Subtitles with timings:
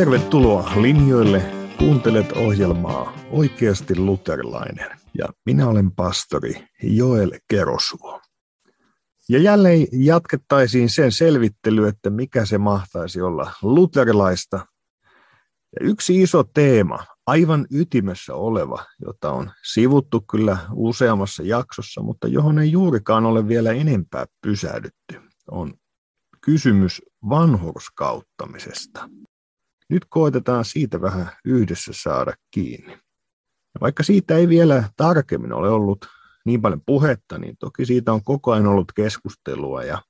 [0.00, 1.42] Tervetuloa linjoille.
[1.78, 4.86] Kuuntelet ohjelmaa Oikeasti luterilainen.
[5.18, 8.20] Ja minä olen pastori Joel Kerosuo.
[9.28, 14.66] Ja jälleen jatkettaisiin sen selvittely, että mikä se mahtaisi olla luterilaista.
[15.80, 22.58] Ja yksi iso teema, aivan ytimessä oleva, jota on sivuttu kyllä useammassa jaksossa, mutta johon
[22.58, 25.20] ei juurikaan ole vielä enempää pysähdytty,
[25.50, 25.74] on
[26.40, 29.08] kysymys vanhurskauttamisesta.
[29.90, 32.92] Nyt koitetaan siitä vähän yhdessä saada kiinni.
[33.74, 36.06] Ja vaikka siitä ei vielä tarkemmin ole ollut
[36.44, 40.02] niin paljon puhetta, niin toki siitä on koko ajan ollut keskustelua ja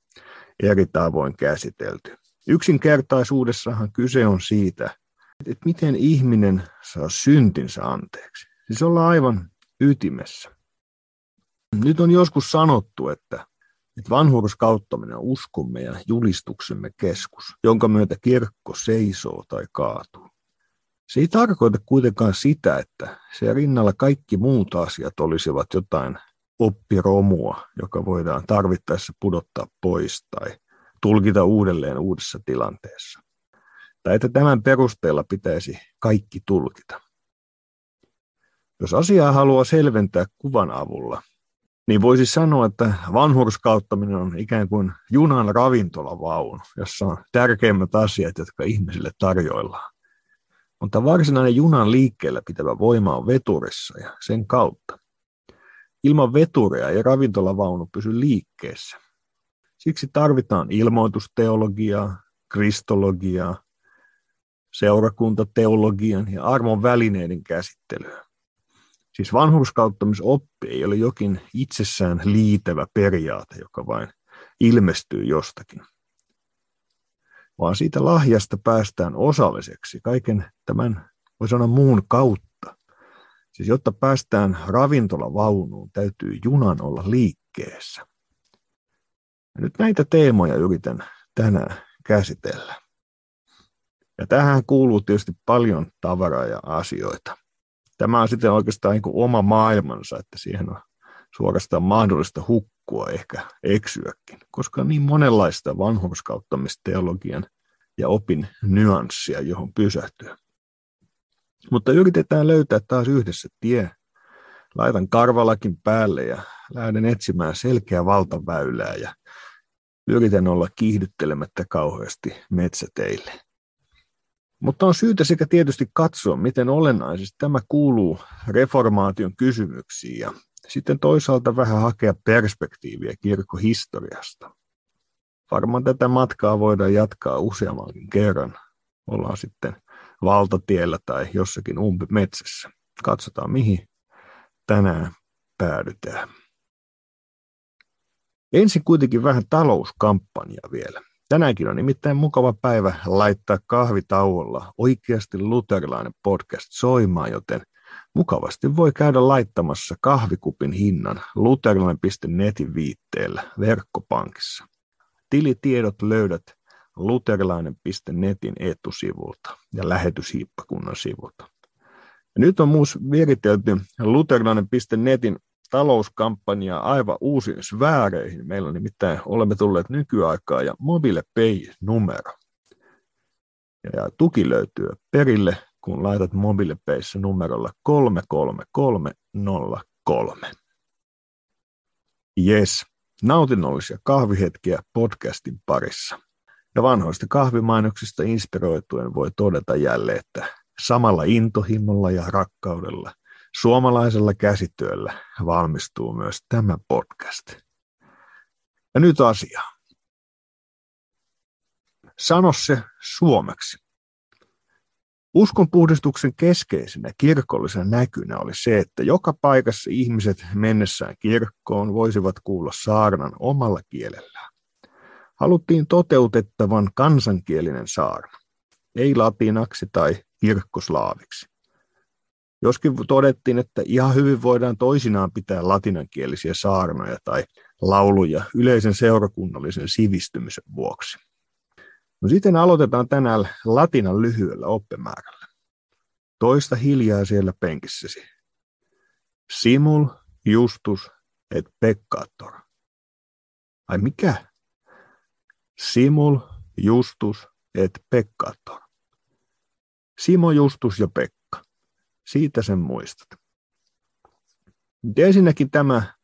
[0.62, 2.16] eri tavoin käsitelty.
[2.48, 4.96] Yksinkertaisuudessahan kyse on siitä,
[5.46, 8.46] että miten ihminen saa syntinsä anteeksi.
[8.66, 10.50] Siis ollaan aivan ytimessä.
[11.84, 13.46] Nyt on joskus sanottu, että,
[14.00, 20.28] että vanhurskauttaminen on uskomme ja julistuksemme keskus, jonka myötä kirkko seisoo tai kaatuu.
[21.08, 26.18] Se ei tarkoita kuitenkaan sitä, että se rinnalla kaikki muut asiat olisivat jotain
[26.58, 30.56] oppiromua, joka voidaan tarvittaessa pudottaa pois tai
[31.02, 33.20] tulkita uudelleen uudessa tilanteessa.
[34.02, 37.00] Tai että tämän perusteella pitäisi kaikki tulkita.
[38.80, 41.22] Jos asiaa haluaa selventää kuvan avulla,
[41.90, 48.64] niin voisi sanoa, että vanhurskauttaminen on ikään kuin junan ravintolavaunu, jossa on tärkeimmät asiat, jotka
[48.64, 49.92] ihmisille tarjoillaan.
[50.80, 54.98] Mutta varsinainen junan liikkeellä pitävä voima on veturissa ja sen kautta.
[56.04, 58.96] Ilman veturia ei ravintolavaunu pysy liikkeessä.
[59.78, 63.62] Siksi tarvitaan ilmoitusteologiaa, kristologiaa,
[64.74, 68.29] seurakuntateologian ja armon välineiden käsittelyä.
[69.20, 74.08] Siis vanhurskauttamisoppi ei ole jokin itsessään liitävä periaate, joka vain
[74.60, 75.82] ilmestyy jostakin,
[77.58, 81.10] vaan siitä lahjasta päästään osalliseksi kaiken tämän,
[81.40, 82.76] voi sanoa, muun kautta.
[83.52, 88.06] Siis jotta päästään ravintolavaunuun, täytyy junan olla liikkeessä.
[89.54, 91.04] Ja nyt näitä teemoja yritän
[91.34, 91.76] tänään
[92.06, 92.74] käsitellä.
[94.18, 97.39] Ja tähän kuuluu tietysti paljon tavaraa ja asioita.
[98.00, 100.80] Tämä on sitten oikeastaan niin oma maailmansa, että siihen on
[101.36, 107.46] suorastaan mahdollista hukkua, ehkä eksyäkin, koska on niin monenlaista vanhurskauttamisteologian
[107.98, 110.36] ja opin nyanssia, johon pysähtyä.
[111.70, 113.90] Mutta yritetään löytää taas yhdessä tie.
[114.74, 116.42] Laitan karvalakin päälle ja
[116.74, 119.14] lähden etsimään selkeää valtaväylää ja
[120.08, 123.49] yritän olla kiihdyttelemättä kauheasti metsäteille.
[124.60, 130.32] Mutta on syytä sekä tietysti katsoa, miten olennaisesti tämä kuuluu reformaation kysymyksiin ja
[130.68, 134.50] sitten toisaalta vähän hakea perspektiiviä kirkkohistoriasta.
[135.50, 138.54] Varmaan tätä matkaa voidaan jatkaa useammankin kerran.
[139.06, 139.76] Ollaan sitten
[140.22, 142.70] valtatiellä tai jossakin umpimetsässä.
[143.04, 143.88] Katsotaan, mihin
[144.66, 145.12] tänään
[145.58, 146.28] päädytään.
[148.52, 151.09] Ensin kuitenkin vähän talouskampanjaa vielä.
[151.30, 157.60] Tänäänkin on nimittäin mukava päivä laittaa kahvitauolla oikeasti luterilainen podcast soimaan, joten
[158.14, 164.66] mukavasti voi käydä laittamassa kahvikupin hinnan luterilainen.netin viitteellä verkkopankissa.
[165.30, 166.42] Tilitiedot löydät
[166.96, 171.44] luterilainen.netin etusivulta ja lähetyshiippakunnan sivulta.
[172.34, 175.36] Ja nyt on myös viritelty luterilainen.netin
[175.70, 178.46] talouskampanja aivan uusiin sfääreihin.
[178.46, 182.32] Meillä nimittäin olemme tulleet nykyaikaan ja Mobile Pay-numero.
[183.92, 190.50] Ja tuki löytyy perille, kun laitat Mobile Payssä numerolla 33303.
[192.46, 192.86] Yes,
[193.22, 196.18] nautinnollisia kahvihetkiä podcastin parissa.
[196.74, 200.46] Ja vanhoista kahvimainoksista inspiroituen voi todeta jälleen, että
[200.86, 203.12] samalla intohimolla ja rakkaudella
[203.56, 207.46] Suomalaisella käsityöllä valmistuu myös tämä podcast.
[208.94, 209.62] Ja nyt asia.
[212.18, 213.76] Sano se suomeksi.
[215.34, 223.32] Uskonpuhdistuksen keskeisenä kirkollisena näkynä oli se, että joka paikassa ihmiset mennessään kirkkoon voisivat kuulla saarnan
[223.38, 224.50] omalla kielellään.
[225.40, 228.38] Haluttiin toteutettavan kansankielinen saarna,
[228.96, 231.46] ei latinaksi tai kirkkoslaaviksi.
[232.62, 237.44] Joskin todettiin, että ihan hyvin voidaan toisinaan pitää latinankielisiä saarnoja tai
[237.80, 241.18] lauluja yleisen seurakunnallisen sivistymisen vuoksi.
[242.20, 245.46] No sitten aloitetaan tänään latinan lyhyellä oppimäärällä.
[246.38, 248.22] Toista hiljaa siellä penkissäsi.
[249.52, 250.06] Simul,
[250.46, 251.10] justus
[251.54, 252.52] et peccator.
[253.88, 254.46] Ai mikä?
[255.78, 256.38] Simul,
[256.76, 258.80] justus et peccator.
[260.20, 261.39] Simo, Justus ja Pekka.
[262.30, 263.28] Siitä sen muistat.
[265.16, 266.14] Ensinnäkin tämä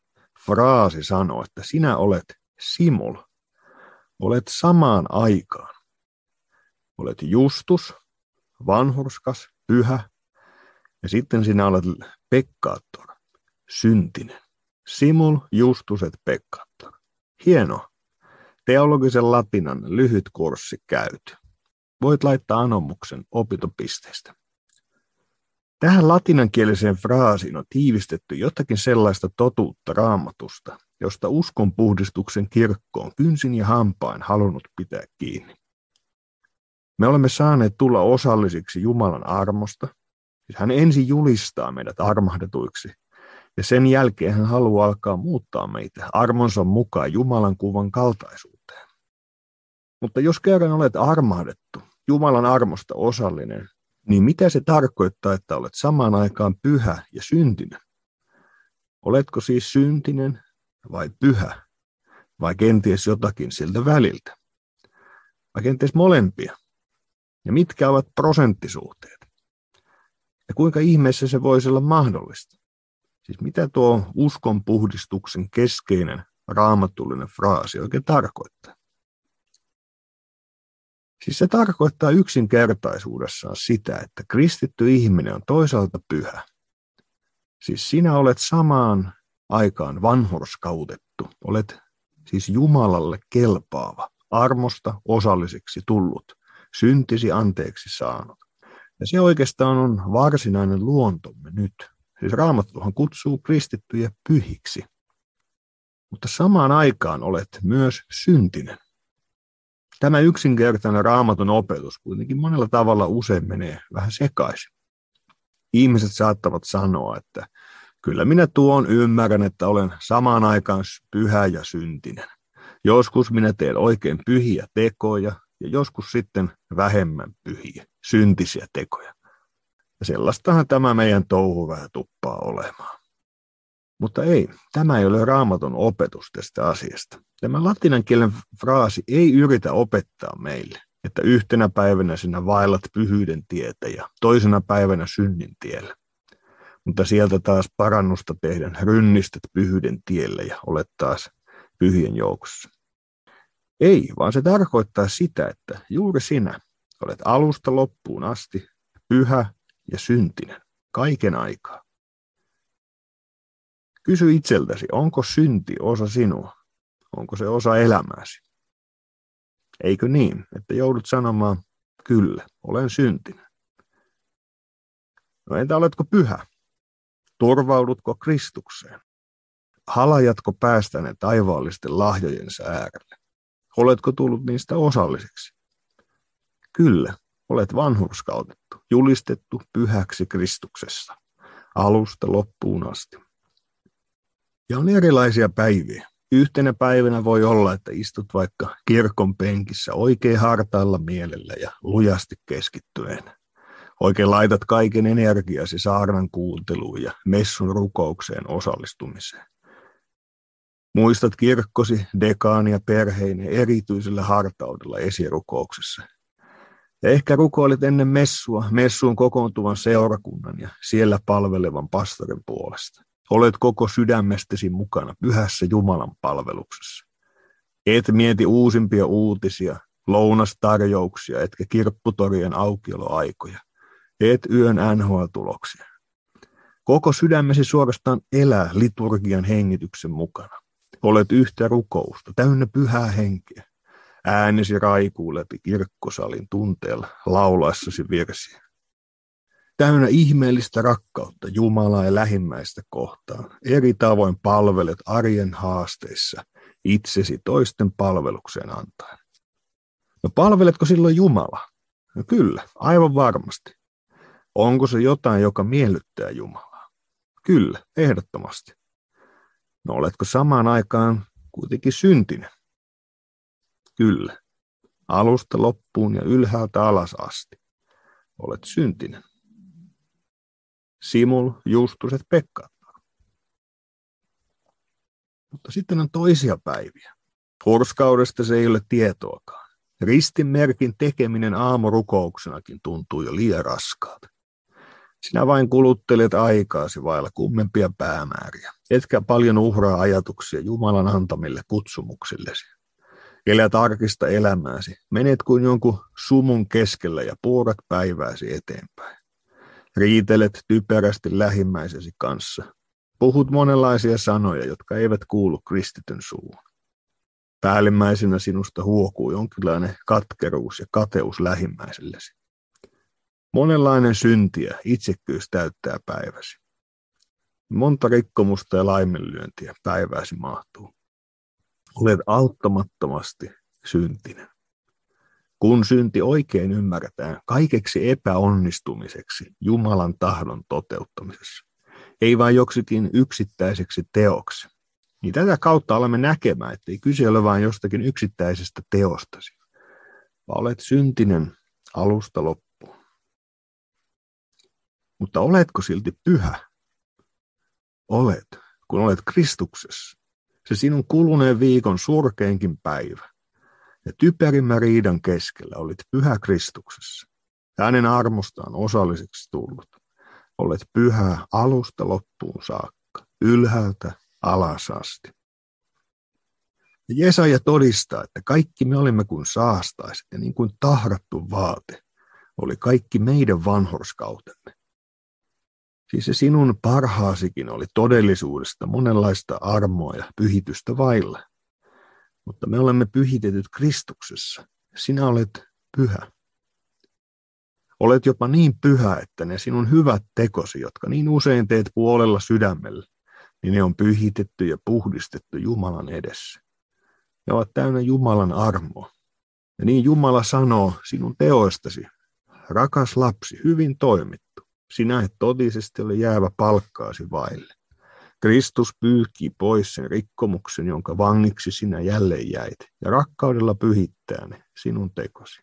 [0.44, 2.24] fraasi sanoo, että sinä olet
[2.60, 3.14] Simul.
[4.18, 5.74] Olet samaan aikaan.
[6.98, 7.94] Olet Justus,
[8.66, 10.10] vanhurskas, pyhä,
[11.02, 11.84] ja sitten sinä olet
[12.30, 13.06] Pekkaattor,
[13.70, 14.40] syntinen.
[14.86, 16.92] Simul, Justus et Pekkaattor.
[17.46, 17.88] Hieno.
[18.64, 21.36] Teologisen latinan lyhyt kurssi käyty.
[22.02, 24.34] Voit laittaa anomuksen opintopisteestä.
[25.78, 33.54] Tähän latinankieliseen fraasiin on tiivistetty jotakin sellaista totuutta raamatusta, josta uskon puhdistuksen kirkko on kynsin
[33.54, 35.54] ja hampain halunnut pitää kiinni.
[36.98, 39.88] Me olemme saaneet tulla osallisiksi Jumalan armosta.
[40.46, 42.88] Siis hän ensin julistaa meidät armahdetuiksi,
[43.56, 48.86] ja sen jälkeen hän haluaa alkaa muuttaa meitä armonsa mukaan Jumalan kuvan kaltaisuuteen.
[50.02, 53.68] Mutta jos kerran olet armahdettu, Jumalan armosta osallinen,
[54.08, 57.80] niin mitä se tarkoittaa, että olet samaan aikaan pyhä ja syntinen?
[59.02, 60.42] Oletko siis syntinen
[60.92, 61.62] vai pyhä?
[62.40, 64.36] Vai kenties jotakin siltä väliltä?
[65.54, 66.56] Vai kenties molempia?
[67.44, 69.26] Ja mitkä ovat prosenttisuhteet?
[70.48, 72.56] Ja kuinka ihmeessä se voisi olla mahdollista?
[73.22, 78.74] Siis mitä tuo uskon puhdistuksen keskeinen raamatullinen fraasi oikein tarkoittaa?
[81.24, 86.42] Siis se tarkoittaa yksinkertaisuudessaan sitä, että kristitty ihminen on toisaalta pyhä.
[87.62, 89.12] Siis sinä olet samaan
[89.48, 91.78] aikaan vanhurskautettu, olet
[92.28, 96.24] siis Jumalalle kelpaava, armosta osalliseksi tullut,
[96.78, 98.38] syntisi anteeksi saanut.
[99.00, 101.74] Ja se oikeastaan on varsinainen luontomme nyt.
[102.20, 104.84] Siis Raamattuhan kutsuu kristittyjä pyhiksi.
[106.10, 108.78] Mutta samaan aikaan olet myös syntinen.
[110.00, 114.72] Tämä yksinkertainen raamatun opetus kuitenkin monella tavalla usein menee vähän sekaisin.
[115.72, 117.46] Ihmiset saattavat sanoa, että
[118.02, 122.24] kyllä minä tuon ymmärrän, että olen samaan aikaan pyhä ja syntinen.
[122.84, 129.14] Joskus minä teen oikein pyhiä tekoja ja joskus sitten vähemmän pyhiä, syntisiä tekoja.
[130.00, 132.95] Ja sellaistahan tämä meidän touhu vähän tuppaa olemaan.
[134.00, 137.22] Mutta ei, tämä ei ole raamaton opetus tästä asiasta.
[137.40, 143.88] Tämä latinan kielen fraasi ei yritä opettaa meille, että yhtenä päivänä sinä vaellat pyhyyden tietä
[143.88, 145.94] ja toisena päivänä synnin tiellä.
[146.84, 151.30] Mutta sieltä taas parannusta tehdään rynnistät pyhyyden tielle ja olet taas
[151.78, 152.68] pyhien joukossa.
[153.80, 156.60] Ei, vaan se tarkoittaa sitä, että juuri sinä
[157.04, 158.68] olet alusta loppuun asti
[159.08, 159.46] pyhä
[159.92, 160.60] ja syntinen
[160.90, 161.85] kaiken aikaa.
[164.06, 166.52] Kysy itseltäsi, onko synti osa sinua?
[167.16, 168.40] Onko se osa elämääsi?
[169.84, 171.62] Eikö niin, että joudut sanomaan,
[172.04, 173.46] kyllä, olen syntinen.
[175.50, 176.46] No entä oletko pyhä?
[177.38, 179.00] Turvaudutko Kristukseen?
[179.86, 183.16] Halajatko päästäne taivaallisten lahjojensa äärelle?
[183.76, 185.54] Oletko tullut niistä osalliseksi?
[186.72, 187.14] Kyllä,
[187.48, 191.14] olet vanhurskautettu, julistettu pyhäksi Kristuksessa,
[191.74, 193.25] alusta loppuun asti.
[194.70, 196.06] Ja on erilaisia päiviä.
[196.32, 203.36] Yhtenä päivänä voi olla, että istut vaikka kirkon penkissä oikein hartailla mielellä ja lujasti keskittyneenä.
[204.00, 209.46] Oikein laitat kaiken energiasi saarnan kuunteluun ja messun rukoukseen osallistumiseen.
[210.94, 216.02] Muistat kirkkosi, dekaania perheineen erityisellä hartaudella esirukouksessa.
[217.02, 223.05] Ja ehkä rukoilit ennen messua, messuun kokoontuvan seurakunnan ja siellä palvelevan pastorin puolesta.
[223.30, 227.06] Olet koko sydämestäsi mukana pyhässä Jumalan palveluksessa.
[227.86, 233.58] Et mieti uusimpia uutisia, lounastarjouksia, etkä kirpputorien aukioloaikoja.
[234.20, 235.84] Et yön NHL-tuloksia.
[236.84, 240.60] Koko sydämesi suorastaan elää liturgian hengityksen mukana.
[241.02, 243.64] Olet yhtä rukousta, täynnä pyhää henkeä.
[244.24, 248.65] Äänesi raikuu läpi kirkkosalin tunteella laulaessasi virsiä
[249.76, 253.50] täynnä ihmeellistä rakkautta Jumalaa ja lähimmäistä kohtaan.
[253.64, 256.42] Eri tavoin palvelet arjen haasteissa
[256.84, 259.18] itsesi toisten palvelukseen antaen.
[260.22, 261.68] No palveletko silloin Jumalaa?
[262.14, 263.72] No kyllä, aivan varmasti.
[264.54, 266.88] Onko se jotain, joka miellyttää Jumalaa?
[267.44, 268.72] Kyllä, ehdottomasti.
[269.84, 272.50] No oletko samaan aikaan kuitenkin syntinen?
[273.96, 274.38] Kyllä.
[275.08, 277.56] Alusta loppuun ja ylhäältä alas asti.
[278.38, 279.22] Olet syntinen.
[281.02, 282.68] Simul, Justuset, Pekka.
[285.52, 287.12] Mutta sitten on toisia päiviä.
[287.64, 289.66] Hurskaudesta se ei ole tietoakaan.
[290.00, 294.28] Ristinmerkin tekeminen aamurukouksenakin tuntuu jo liian raskaalta.
[295.22, 302.64] Sinä vain kuluttelet aikaasi vailla kummempia päämääriä, etkä paljon uhraa ajatuksia Jumalan antamille kutsumuksillesi.
[303.46, 309.25] Elät arkista elämääsi, menet kuin jonkun sumun keskellä ja puorat päivääsi eteenpäin.
[309.96, 312.64] Riitelet typerästi lähimmäisesi kanssa.
[313.18, 316.62] Puhut monenlaisia sanoja, jotka eivät kuulu kristityn suuhun.
[317.60, 322.32] Päällimmäisenä sinusta huokuu jonkinlainen katkeruus ja kateus lähimmäisellesi.
[323.52, 326.56] Monenlainen synti ja itsekkyys täyttää päiväsi.
[327.68, 330.90] Monta rikkomusta ja laiminlyöntiä päivääsi mahtuu.
[331.94, 333.50] Olet auttamattomasti
[333.86, 334.48] syntinen.
[335.58, 341.64] Kun synti oikein ymmärretään kaikeksi epäonnistumiseksi Jumalan tahdon toteuttamisessa,
[342.20, 344.68] ei vain joksikin yksittäiseksi teoksi,
[345.22, 349.52] niin tätä kautta olemme näkemään, että ei kyse ole vain jostakin yksittäisestä teostasi,
[350.48, 351.56] vaan olet syntinen
[351.94, 352.96] alusta loppuun.
[355.18, 356.58] Mutta oletko silti pyhä?
[358.08, 358.46] Olet,
[358.88, 360.18] kun olet Kristuksessa.
[360.68, 363.35] Se sinun kuluneen viikon surkeinkin päivä.
[364.06, 367.26] Ja typerimmän riidan keskellä olit pyhä Kristuksessa.
[367.78, 369.88] Hänen armostaan osalliseksi tullut.
[370.58, 375.28] Olet pyhä alusta loppuun saakka, ylhäältä alas asti.
[377.08, 382.02] Ja Jesaja todistaa, että kaikki me olimme kuin saastaiset ja niin kuin tahrattu vaate
[382.62, 384.72] oli kaikki meidän vanhorskautemme.
[386.10, 391.42] Siis se sinun parhaasikin oli todellisuudesta monenlaista armoa ja pyhitystä vailla.
[392.46, 394.66] Mutta me olemme pyhitetyt Kristuksessa.
[394.96, 395.64] Sinä olet
[395.96, 396.32] pyhä.
[398.00, 403.06] Olet jopa niin pyhä, että ne sinun hyvät tekosi, jotka niin usein teet puolella sydämellä,
[403.62, 406.60] niin ne on pyhitetty ja puhdistettu Jumalan edessä.
[407.46, 409.10] Ne ovat täynnä Jumalan armoa.
[409.78, 412.06] Ja niin Jumala sanoo sinun teoistasi,
[412.68, 414.62] rakas lapsi, hyvin toimittu.
[414.94, 417.74] Sinä et totisesti ole jäävä palkkaasi vaille.
[418.46, 425.14] Kristus pyyhkii pois sen rikkomuksen, jonka vangiksi sinä jälleen jäit, ja rakkaudella pyhittää ne sinun
[425.14, 425.62] tekosi.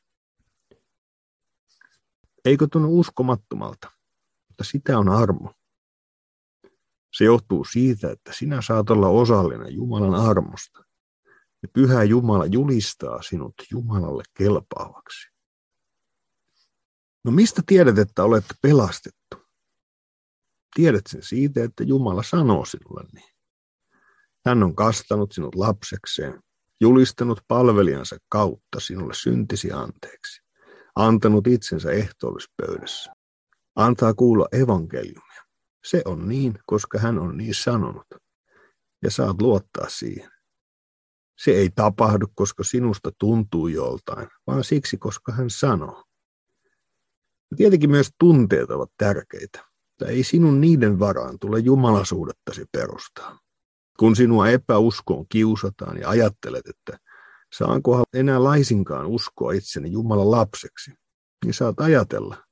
[2.45, 3.91] Eikö tunnu uskomattomalta?
[4.47, 5.53] Mutta sitä on armo.
[7.13, 10.83] Se johtuu siitä, että sinä saat olla osallinen Jumalan armosta.
[11.61, 15.27] Ja pyhä Jumala julistaa sinut Jumalalle kelpaavaksi.
[17.23, 19.22] No mistä tiedät, että olet pelastettu?
[20.73, 23.33] Tiedät sen siitä, että Jumala sanoo sinulle niin.
[24.45, 26.43] Hän on kastanut sinut lapsekseen,
[26.81, 30.41] julistanut palvelijansa kautta sinulle syntisi anteeksi,
[30.95, 33.13] antanut itsensä ehtoollispöydässä,
[33.75, 35.43] antaa kuulla evankeliumia.
[35.85, 38.07] Se on niin, koska hän on niin sanonut,
[39.03, 40.31] ja saat luottaa siihen.
[41.37, 46.03] Se ei tapahdu, koska sinusta tuntuu joltain, vaan siksi, koska hän sanoo.
[47.57, 49.65] Tietenkin myös tunteet ovat tärkeitä,
[50.03, 53.39] mutta ei sinun niiden varaan tule jumalasuudettasi perustaa.
[53.99, 56.97] Kun sinua epäuskoon kiusataan ja ajattelet, että
[57.57, 60.91] saankohan enää laisinkaan uskoa itseni Jumalan lapseksi,
[61.45, 62.43] niin saat ajatella,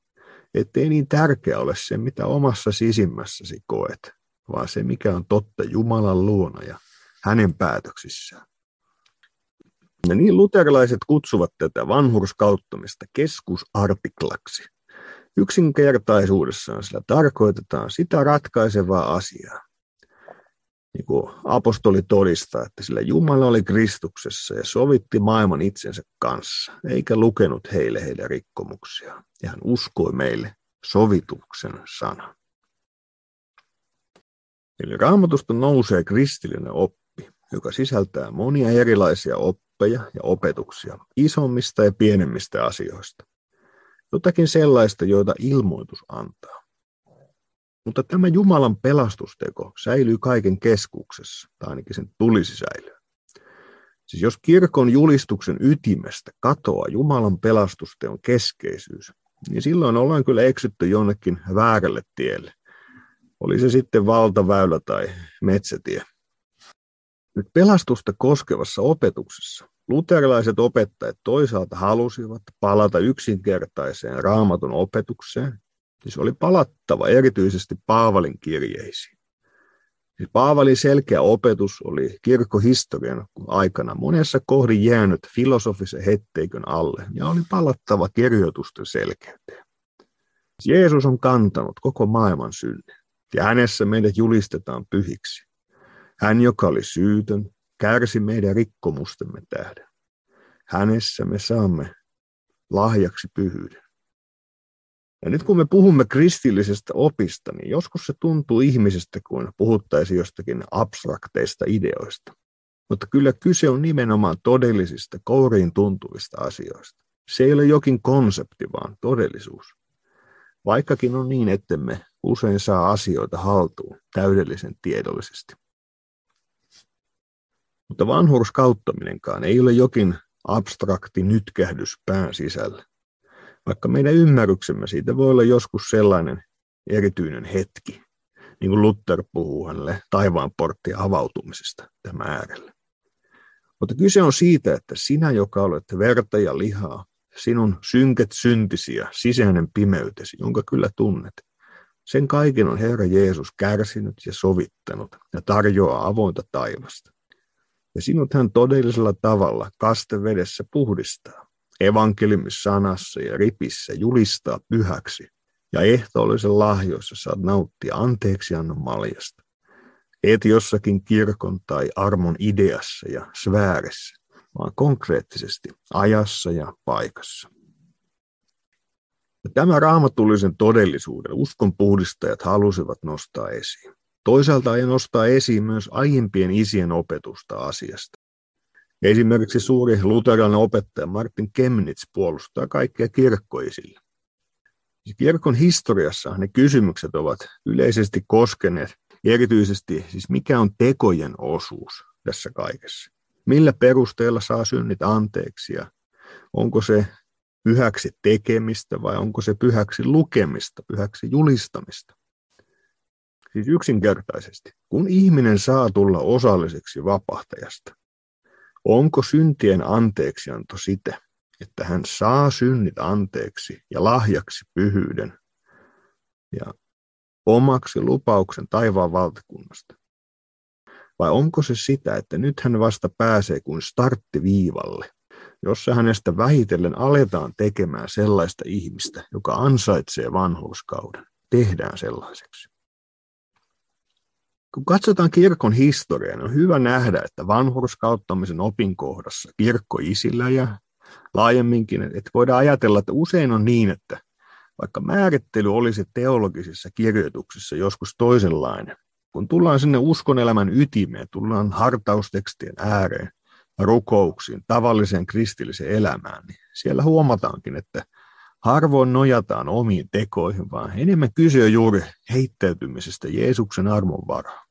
[0.54, 4.12] ettei niin tärkeä ole se, mitä omassa sisimmässäsi koet,
[4.52, 6.78] vaan se, mikä on totta Jumalan luona ja
[7.24, 8.46] hänen päätöksissään.
[10.08, 14.62] Ja niin luterilaiset kutsuvat tätä vanhurskauttamista keskusartiklaksi.
[15.36, 19.60] Yksinkertaisuudessaan sillä tarkoitetaan sitä ratkaisevaa asiaa.
[20.94, 27.16] Niin kuin apostoli todistaa, että sillä Jumala oli Kristuksessa ja sovitti maailman itsensä kanssa, eikä
[27.16, 29.24] lukenut heille heidän rikkomuksiaan.
[29.42, 30.54] Ja hän uskoi meille
[30.86, 32.34] sovituksen sana.
[34.84, 42.64] Eli raamatusta nousee kristillinen oppi, joka sisältää monia erilaisia oppeja ja opetuksia isommista ja pienemmistä
[42.64, 43.24] asioista
[44.12, 46.62] jotakin sellaista, joita ilmoitus antaa.
[47.84, 52.98] Mutta tämä Jumalan pelastusteko säilyy kaiken keskuksessa, tai ainakin sen tulisi säilyä.
[54.06, 59.12] Siis jos kirkon julistuksen ytimestä katoaa Jumalan pelastusteon keskeisyys,
[59.48, 62.52] niin silloin ollaan kyllä eksytty jonnekin väärälle tielle.
[63.40, 65.10] Oli se sitten valtaväylä tai
[65.42, 66.02] metsätie.
[67.36, 75.58] Nyt pelastusta koskevassa opetuksessa Luterilaiset opettajat toisaalta halusivat palata yksinkertaiseen raamatun opetukseen,
[76.02, 79.18] siis oli palattava erityisesti Paavalin kirjeisiin.
[80.16, 87.40] Siis Paavalin selkeä opetus oli kirkkohistorian aikana monessa kohdin jäänyt filosofisen hetteikön alle ja oli
[87.50, 89.64] palattava kirjoitusten selkeyteen.
[90.66, 92.96] Jeesus on kantanut koko maailman synnin
[93.34, 95.46] ja hänessä meidät julistetaan pyhiksi.
[96.18, 97.50] Hän, joka oli syytön,
[97.82, 99.86] kärsi meidän rikkomustemme tähden.
[100.68, 101.94] Hänessä me saamme
[102.70, 103.82] lahjaksi pyhyyden.
[105.24, 110.64] Ja nyt kun me puhumme kristillisestä opista, niin joskus se tuntuu ihmisestä, kun puhuttaisiin jostakin
[110.70, 112.32] abstrakteista ideoista.
[112.90, 117.02] Mutta kyllä kyse on nimenomaan todellisista, kouriin tuntuvista asioista.
[117.30, 119.66] Se ei ole jokin konsepti, vaan todellisuus.
[120.64, 125.54] Vaikkakin on niin, ettemme usein saa asioita haltuun täydellisen tiedollisesti.
[127.88, 130.14] Mutta vanhurskauttaminenkaan ei ole jokin
[130.48, 132.84] abstrakti nytkähdys pään sisällä.
[133.66, 136.42] Vaikka meidän ymmärryksemme siitä voi olla joskus sellainen
[136.90, 138.02] erityinen hetki,
[138.60, 142.72] niin kuin Luther puhuu hänelle taivaan porttien avautumisesta tämä äärellä.
[143.80, 147.04] Mutta kyse on siitä, että sinä, joka olet verta ja lihaa,
[147.36, 151.32] sinun synket syntisi ja sisäinen pimeytesi, jonka kyllä tunnet,
[152.06, 157.10] sen kaiken on Herra Jeesus kärsinyt ja sovittanut ja tarjoaa avointa taivasta.
[157.94, 161.46] Ja sinut hän todellisella tavalla kastevedessä puhdistaa,
[161.80, 165.28] evankeliumissanassa ja ripissä julistaa pyhäksi,
[165.72, 169.42] ja ehtoollisen lahjoissa saat nauttia anteeksiannon maljasta.
[170.22, 174.16] Et jossakin kirkon tai armon ideassa ja sfäärissä,
[174.58, 177.48] vaan konkreettisesti ajassa ja paikassa.
[179.54, 183.94] Tämä raamatullisen todellisuuden uskon puhdistajat halusivat nostaa esiin.
[184.24, 188.18] Toisaalta ei nostaa esiin myös aiempien isien opetusta asiasta.
[189.02, 194.00] Esimerkiksi suuri luterilainen opettaja Martin Kemnitz puolustaa kaikkea kirkkoisille.
[195.16, 203.10] Kirkon historiassa ne kysymykset ovat yleisesti koskeneet erityisesti siis mikä on tekojen osuus tässä kaikessa.
[203.46, 205.90] Millä perusteella saa synnit anteeksi ja
[206.52, 207.06] onko se
[207.64, 212.14] pyhäksi tekemistä vai onko se pyhäksi lukemista, pyhäksi julistamista.
[213.52, 217.94] Siis yksinkertaisesti, kun ihminen saa tulla osalliseksi vapahtajasta,
[218.84, 221.20] onko syntien anteeksianto sitä,
[221.60, 225.38] että hän saa synnit anteeksi ja lahjaksi pyhyyden
[226.52, 226.74] ja
[227.46, 229.94] omaksi lupauksen taivaan valtakunnasta?
[231.18, 235.10] Vai onko se sitä, että nyt hän vasta pääsee kuin starttiviivalle,
[235.62, 242.71] jossa hänestä vähitellen aletaan tekemään sellaista ihmistä, joka ansaitsee vanhuuskauden, tehdään sellaiseksi?
[244.74, 250.78] Kun katsotaan kirkon historiaa, niin on hyvä nähdä, että vanhurskauttamisen opinkohdassa kirkkoisillä ja
[251.34, 254.20] laajemminkin, että voidaan ajatella, että usein on niin, että
[254.80, 258.96] vaikka määrittely olisi teologisissa kirjoituksissa joskus toisenlainen,
[259.32, 263.30] kun tullaan sinne uskonelämän ytimeen, tullaan hartaustekstien ääreen,
[263.78, 268.04] rukouksiin, tavalliseen kristilliseen elämään, niin siellä huomataankin, että
[268.62, 274.66] harvoin nojataan omiin tekoihin, vaan enemmän kyse on juuri heittäytymisestä Jeesuksen armon varaan.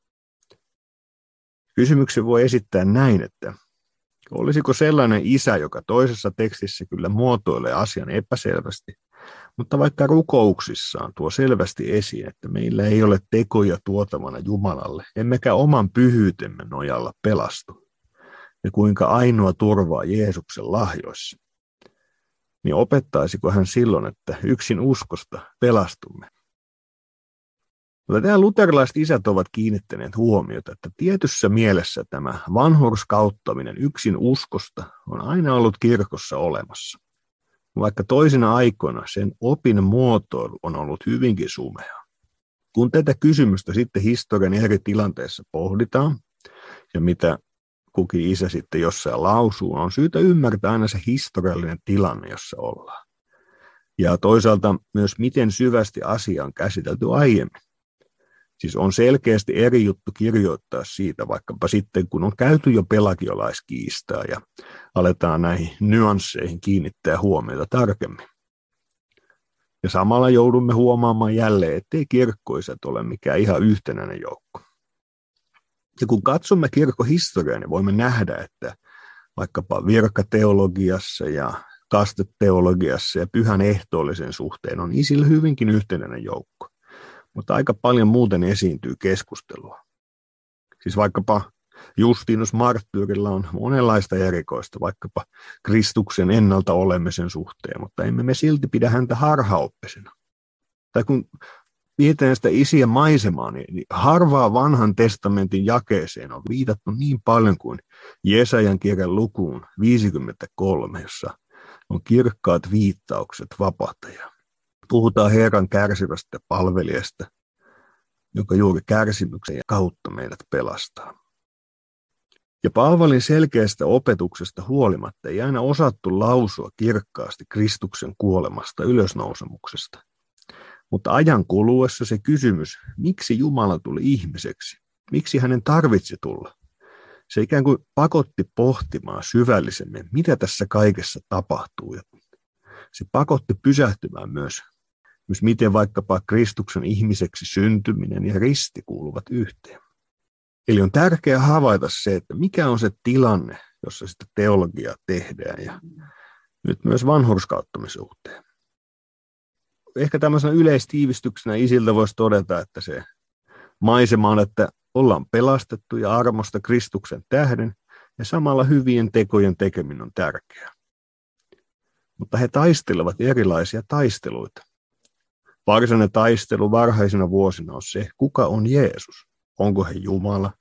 [1.74, 3.54] Kysymyksen voi esittää näin, että
[4.30, 8.94] olisiko sellainen isä, joka toisessa tekstissä kyllä muotoilee asian epäselvästi,
[9.58, 15.90] mutta vaikka rukouksissaan tuo selvästi esiin, että meillä ei ole tekoja tuotavana Jumalalle, emmekä oman
[15.90, 17.88] pyhyytemme nojalla pelastu,
[18.64, 21.41] ja kuinka ainoa turvaa Jeesuksen lahjoissa,
[22.64, 26.28] niin opettaisiko hän silloin, että yksin uskosta pelastumme?
[28.08, 35.20] Mutta tämä luterilaiset isät ovat kiinnittäneet huomiota, että tietyssä mielessä tämä vanhurskauttaminen yksin uskosta on
[35.20, 36.98] aina ollut kirkossa olemassa
[37.76, 42.02] vaikka toisina aikoina sen opin muotoilu on ollut hyvinkin sumea.
[42.74, 46.18] Kun tätä kysymystä sitten historian eri tilanteissa pohditaan,
[46.94, 47.38] ja mitä
[47.92, 53.06] kukin isä sitten jossain lausuu, on syytä ymmärtää aina se historiallinen tilanne, jossa ollaan.
[53.98, 57.62] Ja toisaalta myös, miten syvästi asia on käsitelty aiemmin.
[58.58, 64.40] Siis on selkeästi eri juttu kirjoittaa siitä, vaikkapa sitten kun on käyty jo pelagiolaiskiistaa ja
[64.94, 68.26] aletaan näihin nyansseihin kiinnittää huomiota tarkemmin.
[69.82, 74.61] Ja samalla joudumme huomaamaan jälleen, ettei kirkkoiset ole mikään ihan yhtenäinen joukko.
[76.00, 78.76] Ja kun katsomme kirkkohistoriaa, niin voimme nähdä, että
[79.36, 81.52] vaikkapa virkateologiassa ja
[81.90, 86.72] kasteteologiassa ja pyhän ehtoollisen suhteen on isillä hyvinkin yhtenäinen joukko
[87.34, 89.80] mutta aika paljon muuten esiintyy keskustelua.
[90.82, 91.50] Siis vaikkapa
[91.96, 95.24] Justinus Marttyyrillä on monenlaista erikoista, vaikkapa
[95.62, 100.10] Kristuksen ennalta olemisen suhteen, mutta emme me silti pidä häntä harhaoppisena.
[100.92, 101.24] Tai kun
[101.98, 107.78] mietitään sitä isiä maisemaa, niin, niin harvaa vanhan testamentin jakeeseen on viitattu niin paljon kuin
[108.24, 111.38] Jesajan kirjan lukuun 53, jossa
[111.88, 114.32] on kirkkaat viittaukset vapahtajaan
[114.92, 117.24] puhutaan Herran kärsivästä palvelijasta,
[118.34, 121.18] joka juuri kärsimyksen kautta meidät pelastaa.
[122.64, 130.02] Ja Paavalin selkeästä opetuksesta huolimatta ei aina osattu lausua kirkkaasti Kristuksen kuolemasta ylösnousemuksesta.
[130.92, 134.76] Mutta ajan kuluessa se kysymys, miksi Jumala tuli ihmiseksi,
[135.12, 136.54] miksi hänen tarvitsi tulla,
[137.30, 141.96] se ikään kuin pakotti pohtimaan syvällisemmin, mitä tässä kaikessa tapahtuu.
[142.92, 144.62] Se pakotti pysähtymään myös,
[145.28, 149.80] myös miten vaikkapa Kristuksen ihmiseksi syntyminen ja risti kuuluvat yhteen.
[150.68, 155.80] Eli on tärkeää havaita se, että mikä on se tilanne, jossa sitä teologiaa tehdään ja
[156.64, 158.51] nyt myös vanhurskauttamisuhteen.
[159.96, 163.04] Ehkä tämmöisenä yleistiivistyksenä isiltä voisi todeta, että se
[163.80, 167.74] maisema on, että ollaan pelastettu ja armosta Kristuksen tähden
[168.18, 170.72] ja samalla hyvien tekojen tekeminen on tärkeää.
[172.18, 174.62] Mutta he taistelevat erilaisia taisteluita.
[175.66, 179.26] Varsinainen taistelu varhaisina vuosina on se, kuka on Jeesus.
[179.58, 180.52] Onko hän Jumala,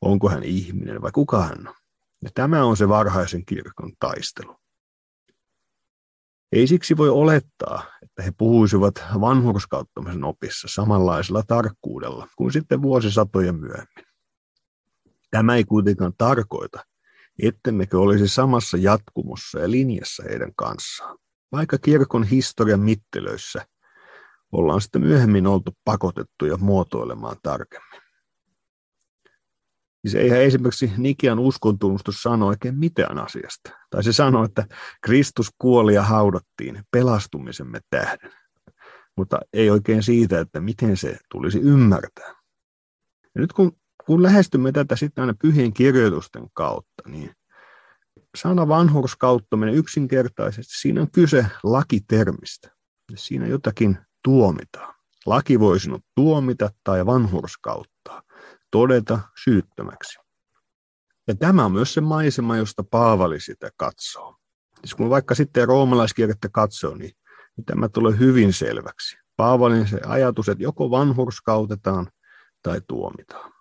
[0.00, 1.74] onko hän ihminen vai kuka hän on.
[2.22, 4.56] Ja tämä on se varhaisen kirkon taistelu.
[6.52, 14.04] Ei siksi voi olettaa, että he puhuisivat vanhurskauttamisen opissa samanlaisella tarkkuudella kuin sitten vuosisatoja myöhemmin.
[15.30, 16.84] Tämä ei kuitenkaan tarkoita,
[17.42, 21.18] ettemmekö olisi samassa jatkumossa ja linjassa heidän kanssaan.
[21.52, 23.66] Vaikka kirkon historian mittelöissä
[24.52, 28.05] ollaan sitten myöhemmin oltu pakotettuja muotoilemaan tarkemmin.
[30.06, 33.70] Siis eihän esimerkiksi Nikian uskontunnustus sano oikein mitään asiasta.
[33.90, 34.66] Tai se sanoo, että
[35.02, 38.32] Kristus kuoli ja haudattiin pelastumisemme tähden.
[39.16, 42.34] Mutta ei oikein siitä, että miten se tulisi ymmärtää.
[43.34, 43.72] Ja nyt kun,
[44.06, 47.30] kun lähestymme tätä sitten aina pyhien kirjoitusten kautta, niin
[48.36, 52.70] sana vanhurskauttaminen yksinkertaisesti, siinä on kyse lakitermistä.
[53.14, 54.94] Siinä jotakin tuomitaan.
[55.26, 58.22] Laki voi sinut tuomita tai vanhurskauttaa
[58.70, 60.18] todeta syyttömäksi.
[61.28, 64.36] Ja tämä on myös se maisema, josta Paavali sitä katsoo.
[64.80, 67.12] Siis kun vaikka sitten roomalaiskirjettä katsoo, niin,
[67.56, 69.16] niin tämä tulee hyvin selväksi.
[69.36, 72.08] Paavalin se ajatus, että joko vanhurskautetaan
[72.62, 73.52] tai tuomitaan.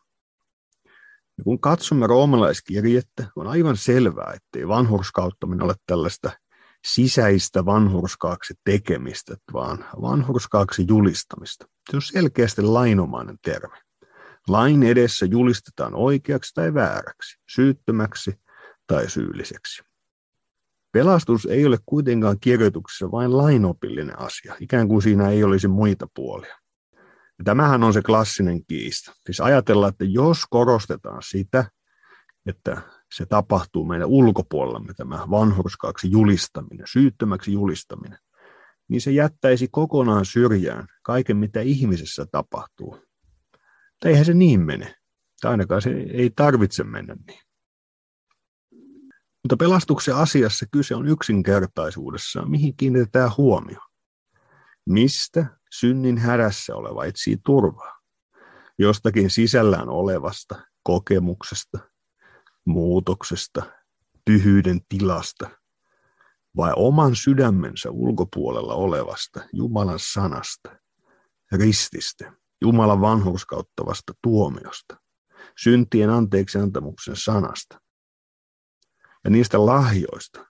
[1.37, 6.31] Ja kun katsomme roomalaiskirjettä, on aivan selvää, ettei vanhurskauttaminen ole tällaista
[6.85, 11.65] sisäistä vanhurskaaksi tekemistä, vaan vanhurskaaksi julistamista.
[11.91, 13.77] Se on selkeästi lainomainen termi.
[14.49, 18.33] Lain edessä julistetaan oikeaksi tai vääräksi, syyttömäksi
[18.87, 19.83] tai syylliseksi.
[20.91, 26.57] Pelastus ei ole kuitenkaan kirjoituksessa vain lainopillinen asia, ikään kuin siinä ei olisi muita puolia.
[27.37, 29.13] Ja tämähän on se klassinen kiista.
[29.25, 31.65] Siis ajatellaan, että jos korostetaan sitä,
[32.45, 32.81] että
[33.13, 38.19] se tapahtuu meidän ulkopuolellamme, tämä vanhurskaaksi julistaminen, syyttömäksi julistaminen,
[38.87, 43.05] niin se jättäisi kokonaan syrjään kaiken, mitä ihmisessä tapahtuu,
[44.05, 44.95] tai eihän se niin mene.
[45.41, 47.39] Tai ainakaan se ei tarvitse mennä niin.
[49.43, 53.79] Mutta pelastuksen asiassa kyse on yksinkertaisuudessa, mihin kiinnitetään huomio.
[54.85, 57.99] Mistä synnin hädässä oleva etsii turvaa?
[58.79, 61.79] Jostakin sisällään olevasta kokemuksesta,
[62.65, 63.63] muutoksesta,
[64.25, 65.49] pyhyyden tilasta
[66.57, 70.75] vai oman sydämensä ulkopuolella olevasta Jumalan sanasta,
[71.51, 72.33] rististä,
[72.65, 74.97] Jumalan vanhurskauttavasta tuomiosta,
[75.57, 77.81] syntien anteeksi antamuksen sanasta
[79.23, 80.45] ja niistä lahjoista,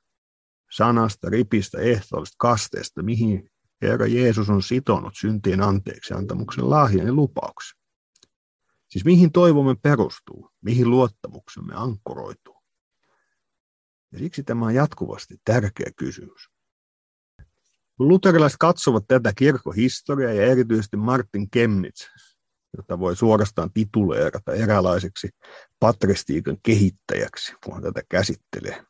[0.72, 3.50] sanasta, ripistä, ehtoollisesta kasteesta, mihin
[3.82, 7.80] Herra Jeesus on sitonut syntien anteeksi antamuksen lahjan ja lupauksen.
[8.90, 12.64] Siis mihin toivomme perustuu, mihin luottamuksemme ankkuroituu.
[14.12, 16.50] Ja siksi tämä on jatkuvasti tärkeä kysymys.
[17.98, 22.08] Kun luterilaiset katsovat tätä kirkkohistoriaa ja erityisesti Martin Kemnitz,
[22.78, 25.30] jota voi suorastaan tituleerata eräänlaiseksi
[25.80, 28.84] patristiikan kehittäjäksi, kun hän tätä käsittelee,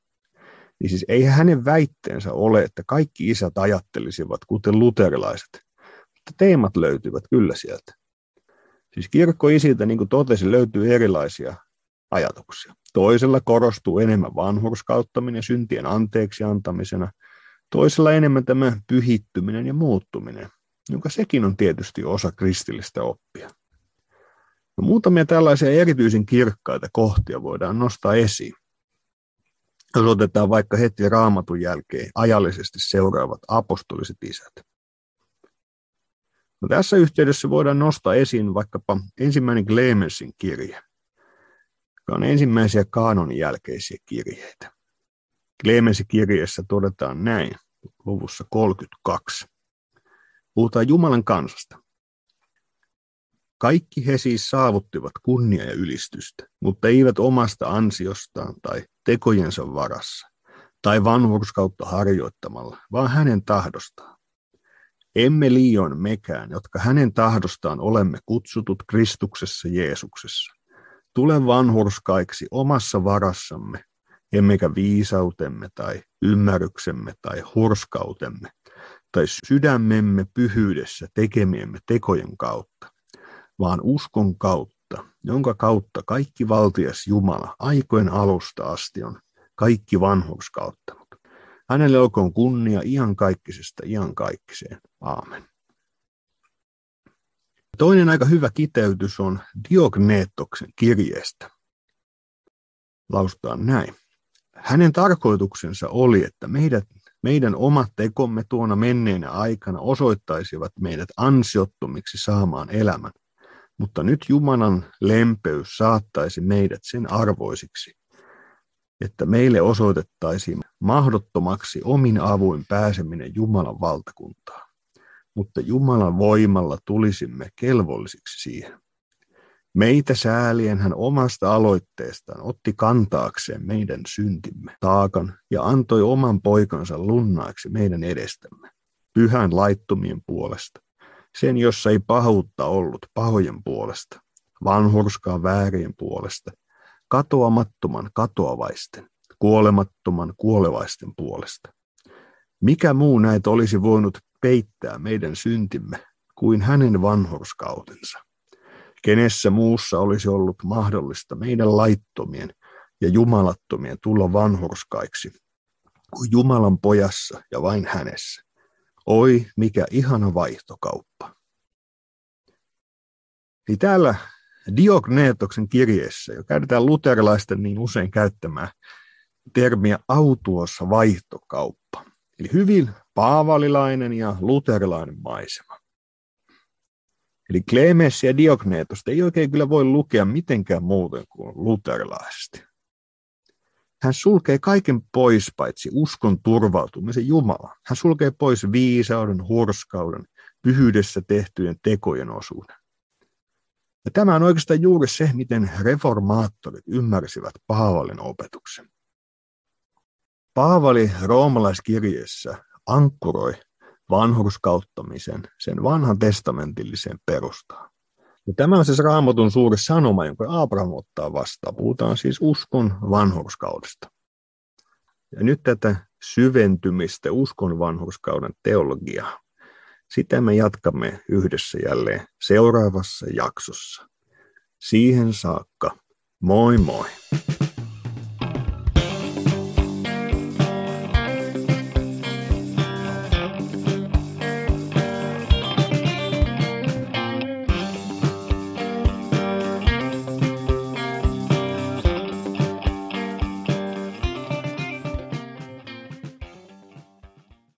[0.79, 5.49] niin siis ei hänen väitteensä ole, että kaikki isät ajattelisivat kuten luterilaiset,
[5.83, 7.93] mutta teemat löytyvät kyllä sieltä.
[8.93, 11.55] Siis kirkkoisiltä, niin kuin totesin, löytyy erilaisia
[12.11, 12.73] ajatuksia.
[12.93, 17.11] Toisella korostuu enemmän vanhurskauttaminen syntien anteeksi antamisena–
[17.75, 20.49] Toisella enemmän tämä pyhittyminen ja muuttuminen,
[20.89, 23.49] jonka sekin on tietysti osa kristillistä oppia.
[24.77, 28.53] No, muutamia tällaisia erityisen kirkkaita kohtia voidaan nostaa esiin.
[29.95, 34.53] Jos otetaan vaikka heti raamatun jälkeen ajallisesti seuraavat apostoliset isät.
[36.61, 40.81] No, tässä yhteydessä voidaan nostaa esiin vaikkapa ensimmäinen Clemensin kirje,
[41.95, 44.71] joka on ensimmäisiä kaanonin jälkeisiä kirjeitä.
[45.63, 47.55] Clemensin kirjeessä todetaan näin
[48.05, 49.45] luvussa 32.
[50.53, 51.77] Puhutaan Jumalan kansasta.
[53.57, 60.27] Kaikki he siis saavuttivat kunnia ja ylistystä, mutta eivät omasta ansiostaan tai tekojensa varassa,
[60.81, 64.17] tai vanhurskautta harjoittamalla, vaan hänen tahdostaan.
[65.15, 70.53] Emme liioin mekään, jotka hänen tahdostaan olemme kutsutut Kristuksessa Jeesuksessa.
[71.13, 73.83] Tule vanhurskaiksi omassa varassamme,
[74.35, 78.49] emmekä viisautemme tai ymmärryksemme tai hurskautemme
[79.11, 82.91] tai sydämemme pyhyydessä tekemiemme tekojen kautta,
[83.59, 89.19] vaan uskon kautta, jonka kautta kaikki valtias Jumala aikojen alusta asti on
[89.55, 91.07] kaikki vanhurskauttanut.
[91.69, 94.81] Hänelle olkoon kunnia iankaikkisesta iankaikkiseen.
[95.01, 95.43] Aamen.
[97.77, 101.49] Toinen aika hyvä kiteytys on Diogneettoksen kirjeestä.
[103.11, 103.95] Lausutaan näin.
[104.65, 106.83] Hänen tarkoituksensa oli, että meidät,
[107.23, 113.11] meidän omat tekomme tuona menneenä aikana osoittaisivat meidät ansiottomiksi saamaan elämän,
[113.79, 117.91] mutta nyt Jumalan lempeys saattaisi meidät sen arvoisiksi,
[119.01, 124.69] että meille osoitettaisiin mahdottomaksi omin avuin pääseminen Jumalan valtakuntaan.
[125.35, 128.84] Mutta Jumalan voimalla tulisimme kelvollisiksi siihen.
[129.75, 137.69] Meitä säälien hän omasta aloitteestaan otti kantaakseen meidän syntimme taakan ja antoi oman poikansa lunnaaksi
[137.69, 138.69] meidän edestämme,
[139.13, 140.79] pyhän laittomien puolesta,
[141.39, 144.19] sen jossa ei pahuutta ollut pahojen puolesta,
[144.63, 146.51] vanhurskaa väärien puolesta,
[147.07, 149.07] katoamattoman katoavaisten,
[149.39, 151.73] kuolemattoman kuolevaisten puolesta.
[152.61, 155.99] Mikä muu näitä olisi voinut peittää meidän syntimme
[156.35, 158.19] kuin hänen vanhurskautensa?
[159.05, 162.53] Kenessä muussa olisi ollut mahdollista meidän laittomien
[163.01, 165.31] ja jumalattomien tulla vanhurskaiksi
[166.15, 168.41] kuin Jumalan pojassa ja vain hänessä?
[169.05, 171.35] Oi, mikä ihana vaihtokauppa.
[173.69, 174.15] Eli täällä
[174.77, 178.71] Diogneetoksen kirjeessä, jo käytetään luterilaisten niin usein käyttämää
[179.53, 182.05] termiä autuossa vaihtokauppa.
[182.39, 185.84] Eli hyvin paavalilainen ja luterilainen maisema.
[187.49, 192.63] Eli Clemens ja Diogneetosta ei oikein kyllä voi lukea mitenkään muuten kuin luterilaisesti.
[194.01, 197.75] Hän sulkee kaiken pois paitsi uskon turvautumisen Jumala.
[197.85, 200.25] Hän sulkee pois viisauden, hurskauden,
[200.61, 202.75] pyhyydessä tehtyjen tekojen osuuden.
[204.05, 208.89] Ja tämä on oikeastaan juuri se, miten reformaattorit ymmärsivät Paavalin opetuksen.
[210.53, 213.53] Paavali roomalaiskirjeessä ankkuroi
[214.09, 217.89] vanhurskauttamisen sen vanhan testamentilliseen perustaan.
[218.47, 221.75] Ja tämä on siis raamatun suuri sanoma, jonka Abraham ottaa vastaan.
[221.75, 224.11] Puhutaan siis uskon vanhurskaudesta.
[225.31, 225.95] Ja nyt tätä
[226.33, 229.45] syventymistä uskon vanhurskauden teologiaa
[230.15, 234.07] sitä me jatkamme yhdessä jälleen seuraavassa jaksossa.
[234.79, 235.97] Siihen saakka,
[236.39, 237.09] moi moi!